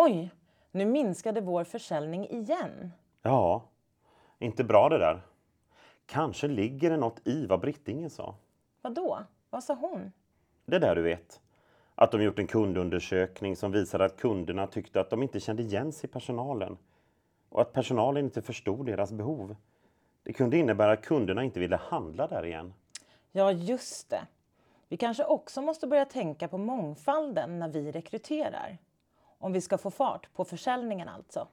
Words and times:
Oj, 0.00 0.30
nu 0.70 0.86
minskade 0.86 1.40
vår 1.40 1.64
försäljning 1.64 2.28
igen. 2.30 2.92
Ja, 3.22 3.62
inte 4.38 4.64
bra 4.64 4.88
det 4.88 4.98
där. 4.98 5.20
Kanske 6.06 6.48
ligger 6.48 6.90
det 6.90 6.96
något 6.96 7.28
i 7.28 7.46
vad 7.46 7.60
Brittingen 7.60 8.10
sa. 8.10 8.34
Vad 8.82 8.94
då? 8.94 9.18
Vad 9.50 9.64
sa 9.64 9.74
hon? 9.74 10.12
Det 10.64 10.78
där 10.78 10.94
du 10.94 11.02
vet. 11.02 11.40
Att 11.94 12.12
de 12.12 12.22
gjort 12.22 12.38
en 12.38 12.46
kundundersökning 12.46 13.56
som 13.56 13.72
visade 13.72 14.04
att 14.04 14.16
kunderna 14.16 14.66
tyckte 14.66 15.00
att 15.00 15.10
de 15.10 15.22
inte 15.22 15.40
kände 15.40 15.62
igen 15.62 15.92
sig 15.92 16.10
i 16.10 16.12
personalen. 16.12 16.78
Och 17.48 17.60
att 17.60 17.72
personalen 17.72 18.24
inte 18.24 18.42
förstod 18.42 18.86
deras 18.86 19.12
behov. 19.12 19.56
Det 20.22 20.32
kunde 20.32 20.58
innebära 20.58 20.92
att 20.92 21.02
kunderna 21.02 21.44
inte 21.44 21.60
ville 21.60 21.76
handla 21.76 22.26
där 22.26 22.46
igen. 22.46 22.74
Ja, 23.32 23.52
just 23.52 24.10
det. 24.10 24.26
Vi 24.88 24.96
kanske 24.96 25.24
också 25.24 25.62
måste 25.62 25.86
börja 25.86 26.04
tänka 26.04 26.48
på 26.48 26.58
mångfalden 26.58 27.58
när 27.58 27.68
vi 27.68 27.92
rekryterar. 27.92 28.78
Om 29.40 29.52
vi 29.52 29.60
ska 29.60 29.78
få 29.78 29.90
fart 29.90 30.34
på 30.34 30.44
försäljningen 30.44 31.08
alltså. 31.08 31.48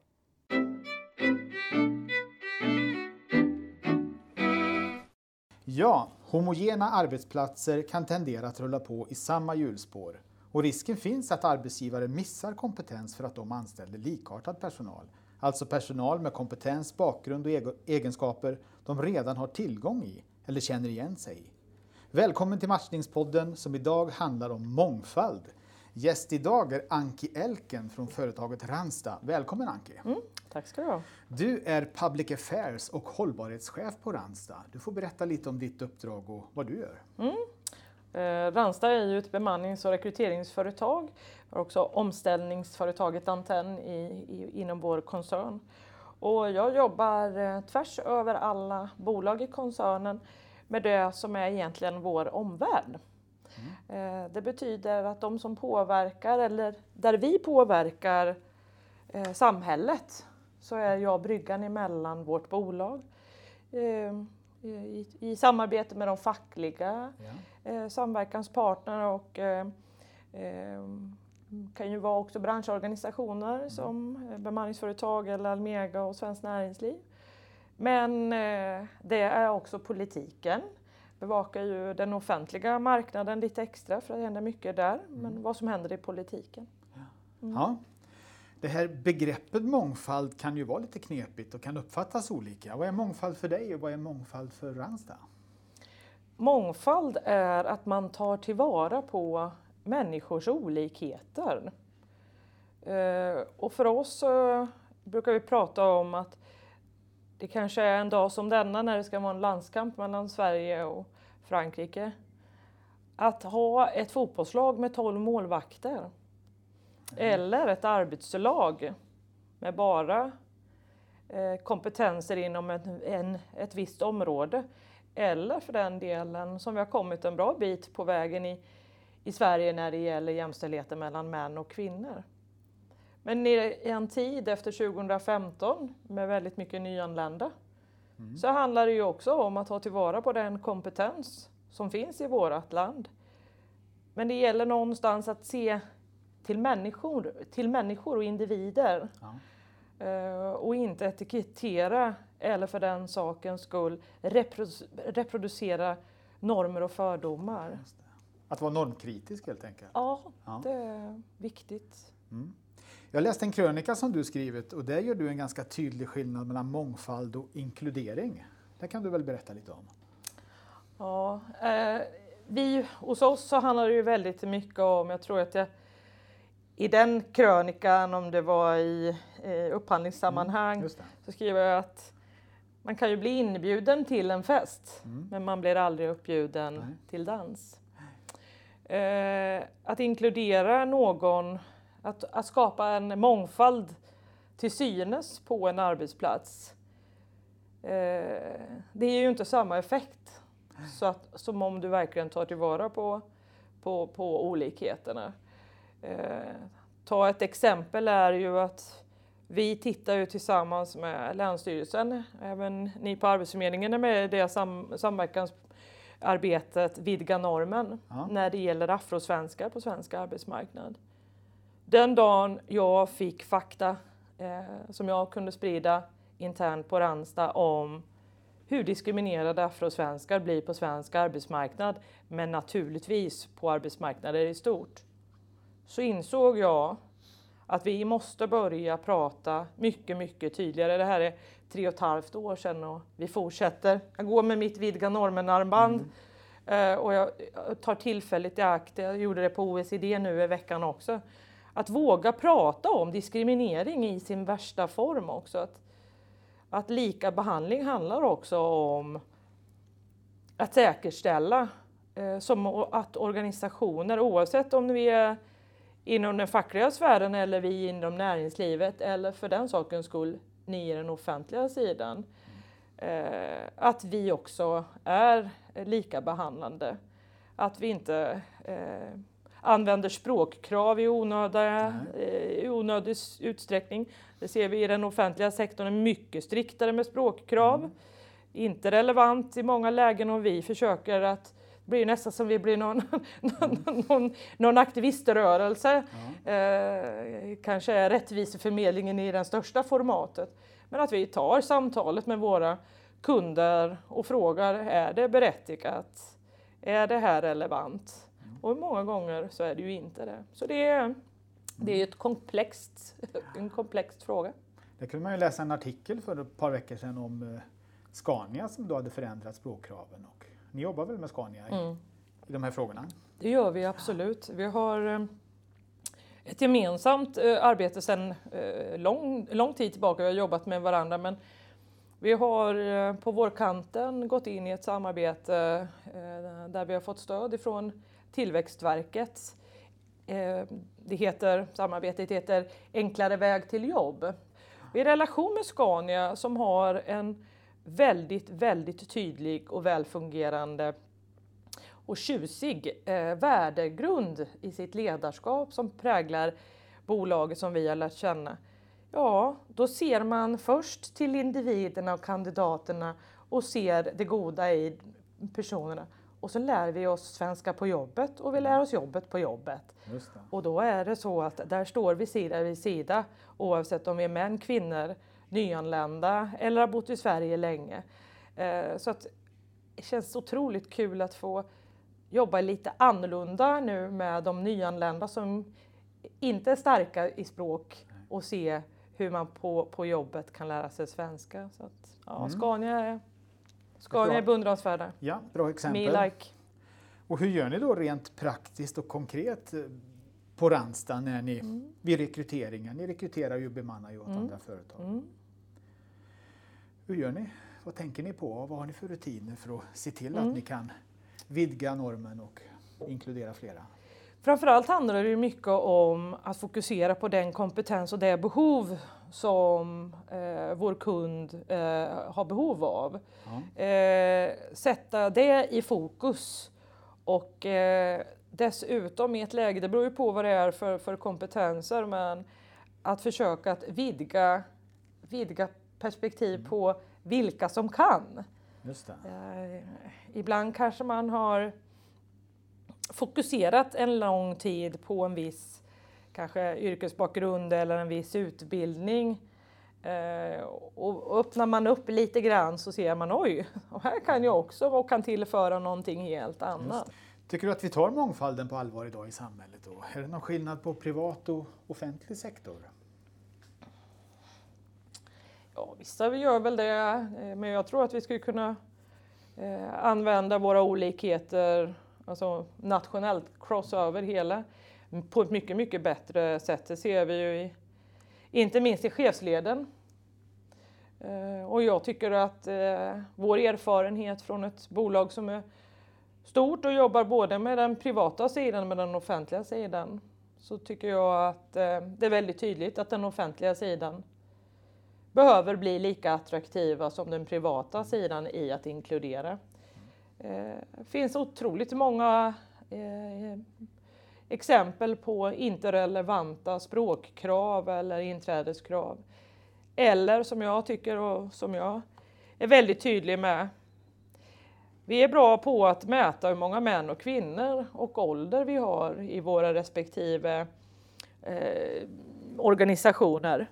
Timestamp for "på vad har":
408.33-408.85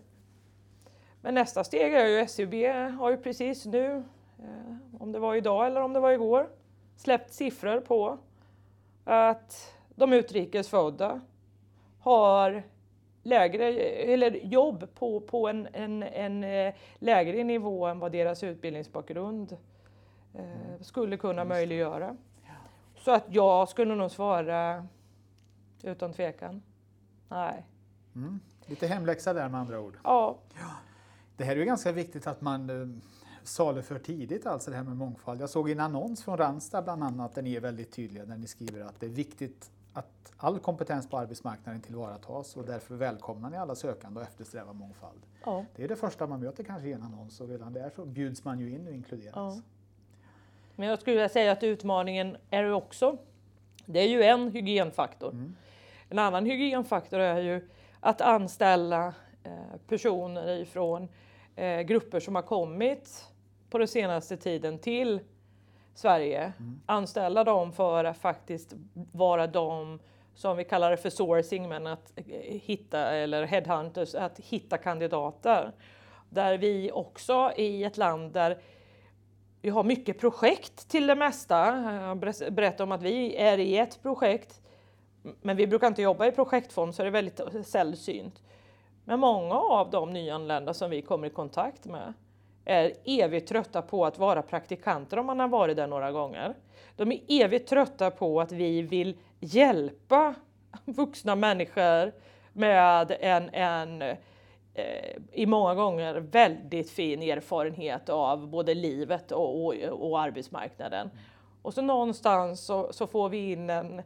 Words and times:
Men 1.22 1.34
nästa 1.34 1.64
steg 1.64 1.94
är 1.94 2.06
ju 2.06 2.28
SUB 2.28 2.54
har 3.00 3.10
ju 3.10 3.18
precis 3.18 3.66
nu, 3.66 4.04
eh, 4.40 4.76
om 5.00 5.12
det 5.12 5.20
var 5.20 5.36
idag 5.36 5.68
eller 5.68 5.82
om 5.82 5.94
det 5.94 6.00
var 6.00 6.12
igår, 6.12 6.50
släppt 6.96 7.34
siffror 7.34 7.80
på 7.80 8.18
att 9.04 9.76
de 9.96 10.14
utrikesfödda 10.14 11.22
har 12.00 12.64
lägre, 13.24 13.74
eller 14.14 14.32
jobb 14.32 14.88
på, 14.96 15.22
på 15.22 15.48
en, 15.48 15.68
en, 15.74 16.04
en 16.04 16.44
eh, 16.44 16.74
lägre 16.96 17.44
nivå 17.44 17.86
än 17.86 18.00
vad 18.00 18.12
deras 18.12 18.44
utbildningsbakgrund 18.44 19.58
eh, 20.34 20.82
skulle 20.82 21.18
kunna 21.18 21.46
möjliggöra. 21.46 22.18
Så 22.98 23.12
att 23.12 23.24
jag 23.28 23.70
skulle 23.70 23.96
nog 23.96 24.12
svara 24.12 24.88
utan 25.84 26.14
tvekan, 26.14 26.62
nej. 27.30 27.66
Mm. 28.16 28.40
Lite 28.66 28.88
hemläxa 28.88 29.34
där 29.34 29.50
med 29.50 29.60
andra 29.60 29.80
ord. 29.80 29.98
Ja. 30.04 30.38
ja. 30.54 30.72
Det 31.38 31.44
här 31.44 31.52
är 31.52 31.60
ju 31.60 31.66
ganska 31.66 31.92
viktigt 31.92 32.28
att 32.28 32.42
man 32.42 32.70
eh, 32.70 32.88
saluför 33.48 34.00
tidigt, 34.00 34.46
alltså 34.46 34.72
det 34.72 34.78
här 34.78 34.84
med 34.84 34.98
mångfald. 34.98 35.42
Jag 35.42 35.50
såg 35.50 35.70
en 35.70 35.80
annons 35.80 36.24
från 36.24 36.38
Randstad 36.38 36.82
bland 36.82 37.04
annat 37.04 37.36
där 37.36 37.42
ni 37.42 37.56
är 37.56 37.60
väldigt 37.60 37.92
tydliga, 37.92 38.26
där 38.26 38.38
ni 38.38 38.48
skriver 38.48 38.82
att 38.82 39.00
det 39.00 39.06
är 39.06 39.10
viktigt 39.10 39.72
att 39.94 40.34
all 40.38 40.60
kompetens 40.60 41.10
på 41.10 41.18
arbetsmarknaden 41.18 41.82
tillvaratas 41.82 42.58
och 42.58 42.66
därför 42.66 42.96
välkomnar 42.96 43.50
ni 43.50 43.58
alla 43.58 43.76
sökande 43.76 44.20
och 44.20 44.26
eftersträvar 44.26 44.74
mångfald. 44.74 45.22
Ja. 45.46 45.66
Det 45.76 45.84
är 45.84 45.88
det 45.88 45.96
första 45.96 46.28
man 46.28 46.40
möter 46.40 46.64
kanske 46.64 46.88
i 46.88 46.94
en 46.94 47.04
annons 47.04 47.42
och 47.42 47.48
redan 47.48 47.74
där 47.74 47.92
så 47.96 48.06
bjuds 48.06 48.44
man 48.44 48.60
ju 48.60 48.70
in 48.72 48.88
och 48.88 48.94
inkluderas. 48.94 49.36
Ja. 49.36 49.62
Men 50.76 50.88
jag 50.88 51.00
skulle 51.00 51.16
vilja 51.16 51.30
säga 51.30 51.52
att 51.52 51.64
utmaningen 51.64 52.38
är 52.50 52.64
ju 52.64 52.74
också, 52.74 53.18
det 53.86 54.00
är 54.00 54.08
ju 54.08 54.24
en 54.24 54.52
hygienfaktor. 54.52 55.54
En 56.10 56.20
annan 56.20 56.46
hygienfaktor 56.46 57.20
är 57.20 57.40
ju 57.40 57.70
att 58.00 58.22
anställa 58.22 59.14
eh, 59.44 59.52
personer 59.88 60.62
ifrån 60.62 61.08
eh, 61.56 61.82
grupper 61.82 62.20
som 62.20 62.36
har 62.36 62.42
kommit 62.42 63.33
på 63.74 63.78
den 63.78 63.88
senaste 63.88 64.38
tiden 64.38 64.80
till 64.80 65.20
Sverige. 65.94 66.54
Anställa 66.86 67.44
dem 67.44 67.72
för 67.72 68.04
att 68.04 68.18
faktiskt 68.18 68.74
vara 69.12 69.48
de 69.48 70.00
som 70.36 70.58
vi 70.58 70.64
kallar 70.64 70.92
det 70.92 70.98
för 70.98 71.10
sourcing, 71.10 71.70
men 71.70 71.88
att 71.88 72.14
eh, 72.16 72.24
hitta, 72.50 73.00
eller 73.00 73.44
headhunters, 73.44 74.16
att 74.16 74.40
hitta 74.40 74.78
kandidater. 74.78 75.72
Där 76.30 76.58
vi 76.58 76.92
också 76.92 77.52
i 77.58 77.84
ett 77.84 77.98
land 77.98 78.34
där 78.34 78.62
vi 79.62 79.70
har 79.70 79.84
mycket 79.84 80.20
projekt 80.20 80.90
till 80.90 81.08
det 81.08 81.16
mesta. 81.16 81.58
Jag 82.02 82.18
ber- 82.18 82.52
berättade 82.52 82.84
om 82.84 82.92
att 82.92 83.02
vi 83.02 83.36
är 83.36 83.58
i 83.58 83.78
ett 83.78 84.02
projekt, 84.02 84.62
men 85.42 85.58
vi 85.58 85.68
brukar 85.68 85.88
inte 85.88 86.02
jobba 86.02 86.28
i 86.28 86.32
projektform 86.32 86.94
så 86.94 87.02
det 87.02 87.10
är 87.10 87.12
väldigt 87.12 87.68
sällsynt. 87.68 88.44
Men 89.06 89.20
många 89.20 89.56
av 89.56 89.90
de 89.90 90.10
nyanlända 90.10 90.74
som 90.74 90.90
vi 90.90 91.02
kommer 91.02 91.28
i 91.28 91.30
kontakt 91.30 91.86
med 91.86 92.14
är 92.66 92.94
evigt 93.06 93.48
trötta 93.48 93.82
på 93.82 94.06
att 94.06 94.20
vara 94.20 94.42
praktikanter 94.42 95.20
om 95.20 95.26
man 95.26 95.40
har 95.40 95.48
varit 95.48 95.78
där 95.78 95.88
några 95.88 96.12
gånger. 96.12 96.54
De 96.96 97.12
är 97.12 97.20
evigt 97.28 97.70
trötta 97.70 98.12
på 98.12 98.42
att 98.42 98.52
vi 98.52 98.82
vill 98.82 99.18
hjälpa 99.40 100.36
vuxna 100.86 101.36
människor 101.36 102.12
med 102.54 103.18
en, 103.20 103.50
en 103.54 104.02
eh, 104.74 105.16
i 105.32 105.46
många 105.46 105.76
gånger 105.76 106.16
väldigt 106.16 106.92
fin 106.92 107.22
erfarenhet 107.22 108.10
av 108.10 108.48
både 108.48 108.74
livet 108.74 109.32
och, 109.32 109.66
och, 109.66 109.74
och 109.90 110.22
arbetsmarknaden. 110.22 111.10
Och 111.62 111.74
så 111.74 111.82
någonstans 111.82 112.66
så, 112.66 112.94
så 112.94 113.08
får 113.08 113.30
vi 113.30 113.52
in 113.52 113.70
en, 113.70 114.02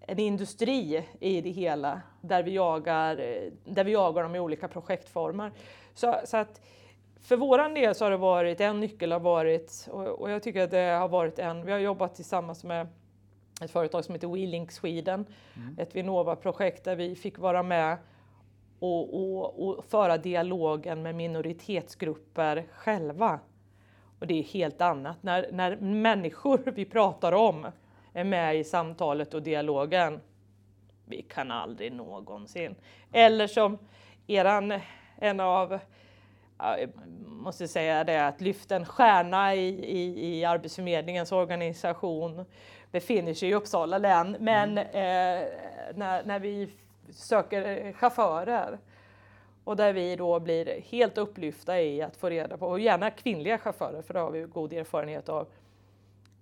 en 0.00 0.18
industri 0.18 1.04
i 1.20 1.40
det 1.40 1.50
hela 1.50 2.00
där 2.20 2.42
vi 2.42 2.50
jagar, 2.50 3.18
eh, 3.18 3.52
där 3.64 3.84
vi 3.84 3.92
jagar 3.92 4.22
dem 4.22 4.34
i 4.34 4.40
olika 4.40 4.68
projektformer. 4.68 5.52
Så, 5.94 6.20
så 6.24 6.36
att 6.36 6.60
för 7.22 7.36
våran 7.36 7.74
del 7.74 7.94
så 7.94 8.04
har 8.04 8.10
det 8.10 8.16
varit, 8.16 8.60
en 8.60 8.80
nyckel 8.80 9.12
har 9.12 9.20
varit, 9.20 9.88
och, 9.90 10.06
och 10.06 10.30
jag 10.30 10.42
tycker 10.42 10.62
att 10.62 10.70
det 10.70 10.90
har 11.00 11.08
varit 11.08 11.38
en, 11.38 11.66
vi 11.66 11.72
har 11.72 11.78
jobbat 11.78 12.14
tillsammans 12.14 12.64
med 12.64 12.86
ett 13.62 13.70
företag 13.70 14.04
som 14.04 14.14
heter 14.14 14.28
WeLink 14.28 14.72
Sweden, 14.72 15.26
ett 15.78 15.96
Vinnova-projekt 15.96 16.84
där 16.84 16.96
vi 16.96 17.14
fick 17.14 17.38
vara 17.38 17.62
med 17.62 17.96
och, 18.78 19.14
och, 19.14 19.68
och 19.68 19.84
föra 19.84 20.18
dialogen 20.18 21.02
med 21.02 21.14
minoritetsgrupper 21.14 22.66
själva. 22.72 23.40
Och 24.18 24.26
det 24.26 24.38
är 24.38 24.42
helt 24.42 24.80
annat. 24.80 25.22
När, 25.22 25.48
när 25.52 25.76
människor 25.76 26.72
vi 26.74 26.84
pratar 26.84 27.32
om 27.32 27.66
är 28.12 28.24
med 28.24 28.56
i 28.56 28.64
samtalet 28.64 29.34
och 29.34 29.42
dialogen, 29.42 30.20
vi 31.04 31.22
kan 31.22 31.50
aldrig 31.50 31.92
någonsin. 31.92 32.74
Eller 33.12 33.46
som 33.46 33.78
eran, 34.26 34.80
en 35.16 35.40
av, 35.40 35.78
jag 36.62 36.90
måste 37.26 37.68
säga 37.68 38.04
det, 38.04 38.26
att 38.26 38.40
lyfta 38.40 38.76
en 38.76 38.84
stjärna 38.86 39.54
i, 39.54 39.68
i, 39.68 40.38
i 40.38 40.44
Arbetsförmedlingens 40.44 41.32
organisation 41.32 42.44
befinner 42.90 43.34
sig 43.34 43.48
i 43.48 43.54
Uppsala 43.54 43.98
län. 43.98 44.36
Men 44.40 44.78
eh, 44.78 44.84
när, 45.94 46.24
när 46.24 46.38
vi 46.38 46.70
söker 47.10 47.92
chaufförer 47.92 48.78
och 49.64 49.76
där 49.76 49.92
vi 49.92 50.16
då 50.16 50.40
blir 50.40 50.80
helt 50.80 51.18
upplyfta 51.18 51.80
i 51.80 52.02
att 52.02 52.16
få 52.16 52.28
reda 52.28 52.56
på, 52.56 52.66
och 52.66 52.80
gärna 52.80 53.10
kvinnliga 53.10 53.58
chaufförer 53.58 54.02
för 54.02 54.14
det 54.14 54.20
har 54.20 54.30
vi 54.30 54.42
god 54.42 54.72
erfarenhet 54.72 55.28
av. 55.28 55.46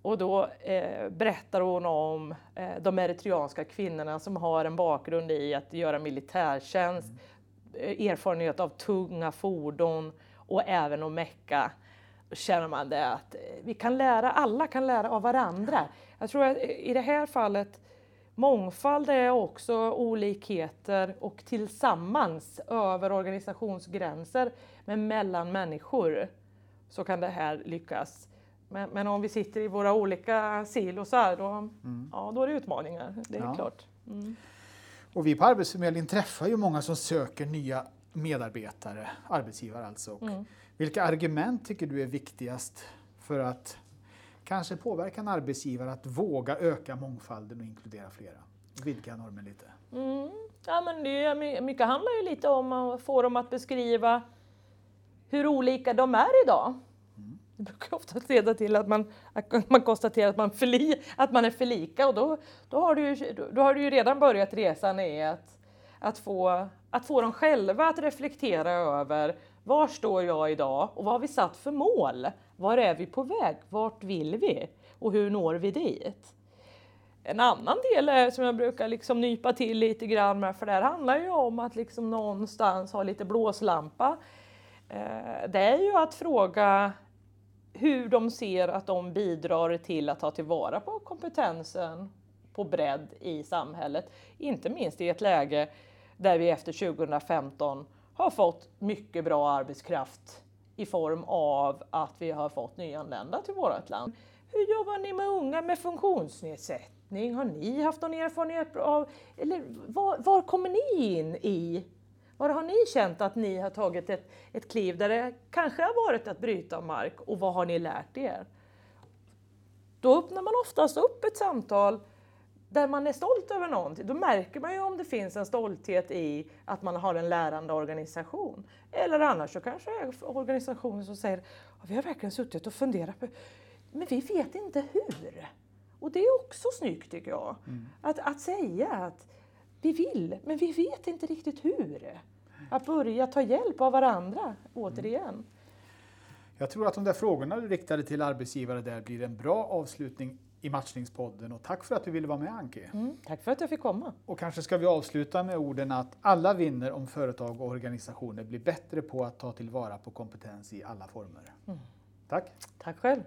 Och 0.01 0.17
då 0.17 0.49
eh, 0.61 1.09
berättar 1.09 1.61
hon 1.61 1.85
om 1.85 2.35
eh, 2.55 2.69
de 2.81 2.99
eritreanska 2.99 3.63
kvinnorna 3.63 4.19
som 4.19 4.35
har 4.35 4.65
en 4.65 4.75
bakgrund 4.75 5.31
i 5.31 5.53
att 5.53 5.73
göra 5.73 5.99
militärtjänst, 5.99 7.09
eh, 7.09 7.38
erfarenhet 7.73 8.59
av 8.59 8.69
tunga 8.69 9.31
fordon 9.31 10.11
och 10.35 10.63
även 10.65 11.03
att 11.03 11.11
mecka. 11.11 11.71
Känner 12.31 12.67
man 12.67 12.89
det 12.89 13.05
att 13.07 13.35
eh, 13.35 13.39
vi 13.63 13.73
kan 13.73 13.97
lära, 13.97 14.31
alla 14.31 14.67
kan 14.67 14.87
lära 14.87 15.09
av 15.09 15.21
varandra. 15.21 15.79
Jag 16.19 16.29
tror 16.29 16.43
att 16.43 16.57
i 16.57 16.93
det 16.93 17.01
här 17.01 17.25
fallet 17.25 17.79
Mångfald 18.35 19.09
är 19.09 19.29
också 19.29 19.91
olikheter 19.91 21.15
och 21.19 21.45
tillsammans 21.45 22.59
över 22.67 23.11
organisationsgränser 23.11 24.51
men 24.85 25.07
mellan 25.07 25.51
människor 25.51 26.27
så 26.89 27.03
kan 27.03 27.19
det 27.19 27.27
här 27.27 27.61
lyckas. 27.65 28.27
Men, 28.69 28.89
men 28.89 29.07
om 29.07 29.21
vi 29.21 29.29
sitter 29.29 29.61
i 29.61 29.67
våra 29.67 29.93
olika 29.93 30.65
silosar 30.65 31.35
då, 31.35 31.69
ja, 32.11 32.31
då 32.35 32.43
är 32.43 32.47
det 32.47 32.53
utmaningar. 32.53 33.13
Det 33.29 33.37
är 33.37 33.41
Ja. 33.43 33.55
klart. 33.55 33.85
Mm. 34.07 34.35
Och 35.13 35.27
vi 35.27 35.35
på 35.35 35.45
Arbetsförmedlingen 35.45 36.07
träffar 36.07 36.47
ju 36.47 36.57
många 36.57 36.81
som 36.81 36.95
söker 36.95 37.45
nya 37.45 37.85
medarbetare, 38.13 39.09
arbetsgivare 39.29 39.87
alltså. 39.87 40.19
Mm. 40.21 40.45
Vilka 40.77 41.03
argument 41.03 41.65
tycker 41.65 41.87
du 41.87 42.01
är 42.01 42.05
viktigast 42.05 42.85
för 43.19 43.39
att 43.39 43.77
kanske 44.43 44.75
påverka 44.75 45.21
en 45.21 45.27
arbetsgivare 45.27 45.91
att 45.91 46.05
våga 46.05 46.57
öka 46.57 46.95
mångfalden 46.95 47.59
och 47.59 47.65
inkludera 47.65 48.09
flera? 48.09 48.37
Vidga 48.83 49.15
normen 49.15 49.45
lite. 49.45 49.65
Mm. 49.91 50.29
Ja, 50.65 50.81
men 50.81 51.03
det 51.03 51.61
mycket 51.61 51.87
handlar 51.87 52.11
ju 52.23 52.29
lite 52.29 52.49
om 52.49 52.73
att 52.73 53.01
få 53.01 53.21
dem 53.21 53.35
att 53.35 53.49
beskriva 53.49 54.21
hur 55.29 55.47
olika 55.47 55.93
de 55.93 56.15
är 56.15 56.43
idag. 56.45 56.79
Det 57.59 57.63
brukar 57.63 57.97
ofta 57.97 58.19
leda 58.27 58.53
till 58.53 58.75
att 58.75 58.87
man, 58.87 59.11
att 59.33 59.69
man 59.69 59.81
konstaterar 59.81 60.29
att 60.29 60.37
man, 60.37 60.51
förli, 60.51 61.01
att 61.17 61.31
man 61.31 61.45
är 61.45 61.49
för 61.49 61.65
lika 61.65 62.07
och 62.07 62.13
då, 62.13 62.37
då, 62.69 62.79
har 62.79 62.95
du, 62.95 63.13
ju- 63.13 63.33
då, 63.51 63.61
har 63.61 63.73
du 63.73 63.81
ju 63.81 63.89
redan 63.89 64.19
börjat 64.19 64.53
resan 64.53 64.99
i 64.99 65.23
att, 65.23 65.57
att, 65.99 66.17
få, 66.17 66.67
att 66.89 67.05
få 67.05 67.21
dem 67.21 67.31
själva 67.31 67.85
att 67.85 67.99
reflektera 67.99 68.71
över 68.71 69.35
var 69.63 69.87
står 69.87 70.23
jag 70.23 70.51
idag 70.51 70.89
och 70.93 71.05
vad 71.05 71.13
har 71.13 71.19
vi 71.19 71.27
satt 71.27 71.57
för 71.57 71.71
mål? 71.71 72.27
Var 72.55 72.77
är 72.77 72.95
vi 72.95 73.05
på 73.05 73.23
väg? 73.23 73.57
Vart 73.69 74.03
vill 74.03 74.37
vi? 74.37 74.69
Och 74.99 75.11
hur 75.11 75.29
når 75.29 75.55
vi 75.55 75.71
dit? 75.71 76.35
En 77.23 77.39
annan 77.39 77.77
del 77.95 78.09
är, 78.09 78.31
som 78.31 78.43
jag 78.43 78.55
brukar 78.55 78.87
liksom 78.87 79.21
nypa 79.21 79.53
till 79.53 79.77
lite 79.77 80.07
grann 80.07 80.39
med, 80.39 80.55
för 80.55 80.65
det 80.65 80.71
här 80.71 80.81
handlar 80.81 81.17
ju 81.19 81.29
om 81.29 81.59
att 81.59 81.75
liksom 81.75 82.09
någonstans 82.09 82.93
ha 82.93 83.03
lite 83.03 83.25
blåslampa. 83.25 84.17
Eh, 84.89 85.49
det 85.49 85.59
är 85.59 85.77
ju 85.77 85.95
att 85.97 86.13
fråga 86.13 86.91
hur 87.79 88.09
de 88.09 88.31
ser 88.31 88.67
att 88.67 88.87
de 88.87 89.13
bidrar 89.13 89.77
till 89.77 90.09
att 90.09 90.19
ta 90.19 90.31
tillvara 90.31 90.79
på 90.79 90.99
kompetensen 90.99 92.09
på 92.53 92.63
bredd 92.63 93.07
i 93.19 93.43
samhället. 93.43 94.11
Inte 94.37 94.69
minst 94.69 95.01
i 95.01 95.09
ett 95.09 95.21
läge 95.21 95.69
där 96.17 96.37
vi 96.37 96.49
efter 96.49 96.93
2015 96.93 97.85
har 98.13 98.29
fått 98.29 98.69
mycket 98.79 99.23
bra 99.23 99.49
arbetskraft 99.49 100.43
i 100.75 100.85
form 100.85 101.23
av 101.23 101.83
att 101.89 102.13
vi 102.17 102.31
har 102.31 102.49
fått 102.49 102.77
nyanlända 102.77 103.41
till 103.41 103.53
vårt 103.53 103.89
land. 103.89 104.13
Hur 104.51 104.77
jobbar 104.77 104.97
ni 104.99 105.13
med 105.13 105.27
unga 105.27 105.61
med 105.61 105.79
funktionsnedsättning? 105.79 107.33
Har 107.33 107.45
ni 107.45 107.81
haft 107.81 108.01
någon 108.01 108.13
erfarenhet 108.13 108.75
av, 108.75 109.09
eller 109.37 109.61
var, 109.87 110.17
var 110.17 110.41
kommer 110.41 110.69
ni 110.69 111.17
in 111.17 111.35
i 111.35 111.83
var 112.39 112.49
har 112.49 112.63
ni 112.63 112.85
känt 112.93 113.21
att 113.21 113.35
ni 113.35 113.57
har 113.57 113.69
tagit 113.69 114.09
ett, 114.09 114.31
ett 114.53 114.71
kliv 114.71 114.97
där 114.97 115.09
det 115.09 115.33
kanske 115.51 115.81
har 115.81 116.07
varit 116.07 116.27
att 116.27 116.39
bryta 116.39 116.81
mark 116.81 117.21
och 117.21 117.39
vad 117.39 117.53
har 117.53 117.65
ni 117.65 117.79
lärt 117.79 118.17
er? 118.17 118.45
Då 120.01 120.19
öppnar 120.19 120.41
man 120.41 120.53
oftast 120.65 120.97
upp 120.97 121.23
ett 121.23 121.37
samtal 121.37 121.99
där 122.69 122.87
man 122.87 123.07
är 123.07 123.13
stolt 123.13 123.51
över 123.51 123.67
någonting. 123.67 124.07
Då 124.07 124.13
märker 124.13 124.59
man 124.59 124.73
ju 124.73 124.79
om 124.79 124.97
det 124.97 125.05
finns 125.05 125.35
en 125.35 125.45
stolthet 125.45 126.11
i 126.11 126.47
att 126.65 126.81
man 126.81 126.95
har 126.95 127.15
en 127.15 127.29
lärande 127.29 127.73
organisation. 127.73 128.63
Eller 128.91 129.19
annars 129.19 129.53
så 129.53 129.59
kanske 129.61 129.89
det 129.91 129.97
är 129.97 130.37
organisationer 130.37 131.03
som 131.03 131.15
säger 131.15 131.37
"Ja, 131.79 131.85
vi 131.87 131.95
har 131.95 132.03
verkligen 132.03 132.31
suttit 132.31 132.67
och 132.67 132.73
funderat 132.73 133.19
på 133.19 133.27
men 133.91 134.07
vi 134.09 134.19
vet 134.19 134.55
inte 134.55 134.83
hur. 134.91 135.47
Och 135.99 136.11
det 136.11 136.19
är 136.19 136.35
också 136.35 136.67
snyggt 136.73 137.11
tycker 137.11 137.31
jag. 137.31 137.55
Att, 138.01 138.19
att 138.19 138.39
säga 138.39 138.87
att 138.87 139.27
vi 139.81 139.91
vill, 139.91 140.37
men 140.43 140.57
vi 140.57 140.71
vet 140.71 141.07
inte 141.07 141.25
riktigt. 141.25 141.48
Att 142.69 142.85
börja 142.85 143.27
ta 143.27 143.41
hjälp 143.41 143.81
av 143.81 143.91
varandra, 143.91 144.55
återigen. 144.73 145.45
Jag 146.57 146.69
tror 146.69 146.87
att 146.87 146.93
de 146.93 147.03
där 147.03 147.13
frågorna 147.13 147.59
du 147.59 147.67
riktade 147.67 148.03
till 148.03 148.21
arbetsgivare 148.21 148.81
där 148.81 149.01
blir 149.01 149.21
en 149.21 149.37
bra 149.37 149.65
avslutning 149.65 150.37
i 150.61 150.69
Matchningspodden 150.69 151.51
och 151.51 151.63
tack 151.63 151.83
för 151.83 151.95
att 151.95 152.03
du 152.03 152.11
ville 152.11 152.27
vara 152.27 152.39
med 152.39 152.53
Anki. 152.53 152.83
Mm, 152.93 153.17
tack 153.25 153.43
för 153.43 153.51
att 153.51 153.61
jag 153.61 153.69
fick 153.69 153.79
komma. 153.79 154.13
Och 154.25 154.39
kanske 154.39 154.61
ska 154.61 154.77
vi 154.77 154.85
avsluta 154.85 155.43
med 155.43 155.57
orden 155.57 155.91
att 155.91 156.17
alla 156.21 156.53
vinner 156.53 156.91
om 156.91 157.07
företag 157.07 157.61
och 157.61 157.67
organisationer 157.67 158.43
blir 158.43 158.59
bättre 158.59 159.01
på 159.01 159.25
att 159.25 159.37
ta 159.37 159.51
tillvara 159.51 159.97
på 159.97 160.11
kompetens 160.11 160.73
i 160.73 160.83
alla 160.83 161.07
former. 161.07 161.43
Tack! 162.27 162.51
Tack 162.77 162.97
själv. 162.97 163.23